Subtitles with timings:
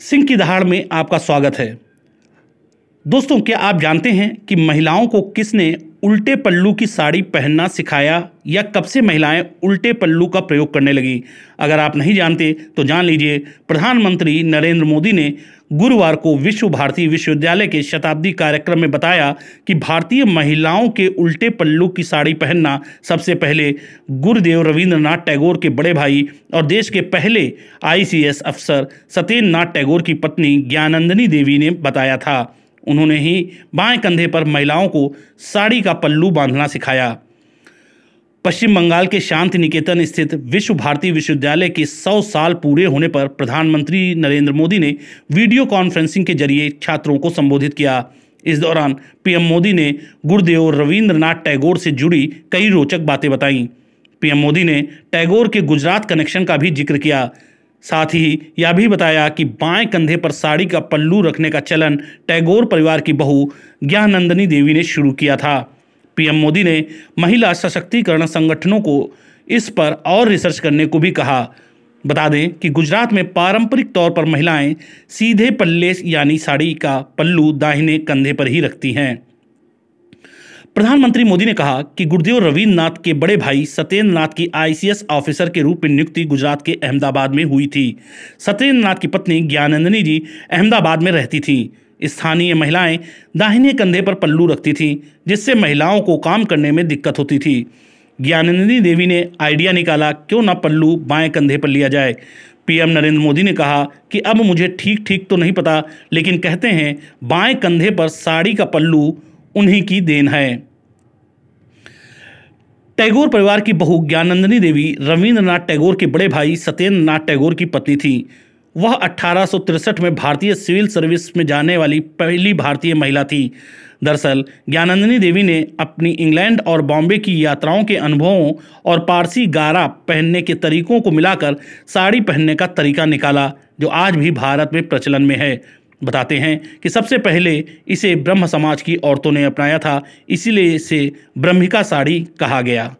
[0.00, 1.78] सिंह की दहाड़ में आपका स्वागत है।
[3.06, 5.70] दोस्तों, क्या आप जानते हैं कि महिलाओं को किसने
[6.02, 10.92] उल्टे पल्लू की साड़ी पहनना सिखाया या कब से महिलाएँ उल्टे पल्लू का प्रयोग करने
[10.92, 11.22] लगी?
[11.58, 13.38] अगर आप नहीं जानते तो जान लीजिए,
[13.68, 15.32] प्रधानमंत्री नरेंद्र मोदी ने
[15.72, 19.34] गुरुवार को विश्व भारती विश्वविद्यालय के शताब्दी कार्यक्रम में बताया
[19.66, 23.74] कि भारतीय महिलाओं के उल्टे पल्लू की साड़ी पहनना सबसे पहले
[24.10, 27.52] गुरुदेव रविंद्रनाथ टैगोर के बड़े भाई और देश के पहले
[27.84, 33.98] आईसीएस अफसर सत्येंद्र नाथ टैगोर की पत्नी ज्ञानंदनी देवी ने बताया था। उन्होंने ही बाएँ
[33.98, 37.16] कंधे पर महिलाओं को साड़ी का पल्लू बांधना सिखाया।
[38.44, 43.28] पश्चिम बंगाल के शांति निकेतन स्थित विश्व भारती विश्वविद्यालय के 100 साल पूरे होने पर
[43.28, 44.94] प्रधानमंत्री नरेंद्र मोदी ने
[45.32, 48.04] वीडियो कॉन्फ्रेंसिंग के ज़रिए छात्रों को संबोधित किया।
[48.44, 49.90] इस दौरान पीएम मोदी ने
[50.26, 53.66] गुरुदेव रविंद्रनाथ टैगोर से जुड़ी कई रोचक बातें बताईं।
[54.22, 54.80] पीएम मोदी ने
[55.12, 57.30] टैगोर के गुजरात कनेक्शन का भी ज़िक्र किया।
[57.82, 61.96] साथ ही यह भी बताया कि बाएँ कंधे पर साड़ी का पल्लू रखने का चलन
[62.28, 63.52] टैगोर परिवार की बहू
[63.84, 65.72] ज्ञानंदनी देवी ने शुरू किया था।
[66.16, 66.84] पीएम मोदी ने
[67.18, 69.16] महिला सशक्तिकरण संगठनों को
[69.48, 71.54] इस पर और रिसर्च करने को भी कहा।
[72.06, 74.76] बता दें कि गुजरात में पारंपरिक तौर पर महिलाएँ
[75.08, 79.25] सीधे पल्ले यानी साड़ी का पल्लू दाहिने कंधे पर ही रखती हैं।
[80.76, 85.48] प्रधानमंत्री मोदी ने कहा कि गुरुदेव रविन्द्रनाथ के बड़े भाई सत्येंद्र नाथ की आईसीएस ऑफिसर
[85.48, 87.96] के रूप में नियुक्ति गुजरात के अहमदाबाद में हुई थी।
[88.38, 91.76] सत्येंद्र नाथ की पत्नी ज्ञानंदनी जी अहमदाबाद में रहती थीं।
[92.08, 92.98] स्थानीय महिलाएँ
[93.36, 94.96] दाहिने कंधे पर पल्लू रखती थीं,
[95.28, 97.66] जिससे महिलाओं को काम करने में दिक्कत होती थी।
[98.20, 102.16] ज्ञानंदिनी देवी ने आइडिया निकाला, क्यों ना पल्लू बाएँ कंधे पर लिया जाए?
[102.66, 105.82] पीएम नरेंद्र मोदी ने कहा कि, अब मुझे ठीक ठीक तो नहीं पता,
[106.12, 109.18] लेकिन कहते हैं बाएँ कंधे पर साड़ी का पल्लू
[109.54, 110.65] उन्हीं की देन है।
[112.98, 117.64] टैगोर परिवार की बहू ज्ञानंदनी देवी रविंद्रनाथ टैगोर के बड़े भाई सत्येंद्र नाथ टैगोर की
[117.64, 118.14] पत्नी थी।
[118.76, 119.46] वह अठारह
[120.02, 123.52] में भारतीय सिविल सर्विस में जाने वाली पहली भारतीय महिला थी।
[124.04, 128.52] दरअसल ज्ञानंदिनी देवी ने अपनी इंग्लैंड और बॉम्बे की यात्राओं के अनुभवों
[128.84, 131.56] और पारसी गारा पहनने के तरीकों को मिलाकर
[131.86, 135.56] साड़ी पहनने का तरीका निकाला, जो आज भी भारत में प्रचलन में है।
[136.04, 141.12] बताते हैं कि सबसे पहले इसे ब्रह्म समाज की औरतों ने अपनाया था, इसीलिए इसे
[141.38, 142.96] ब्रह्मिका साड़ी कहा गया।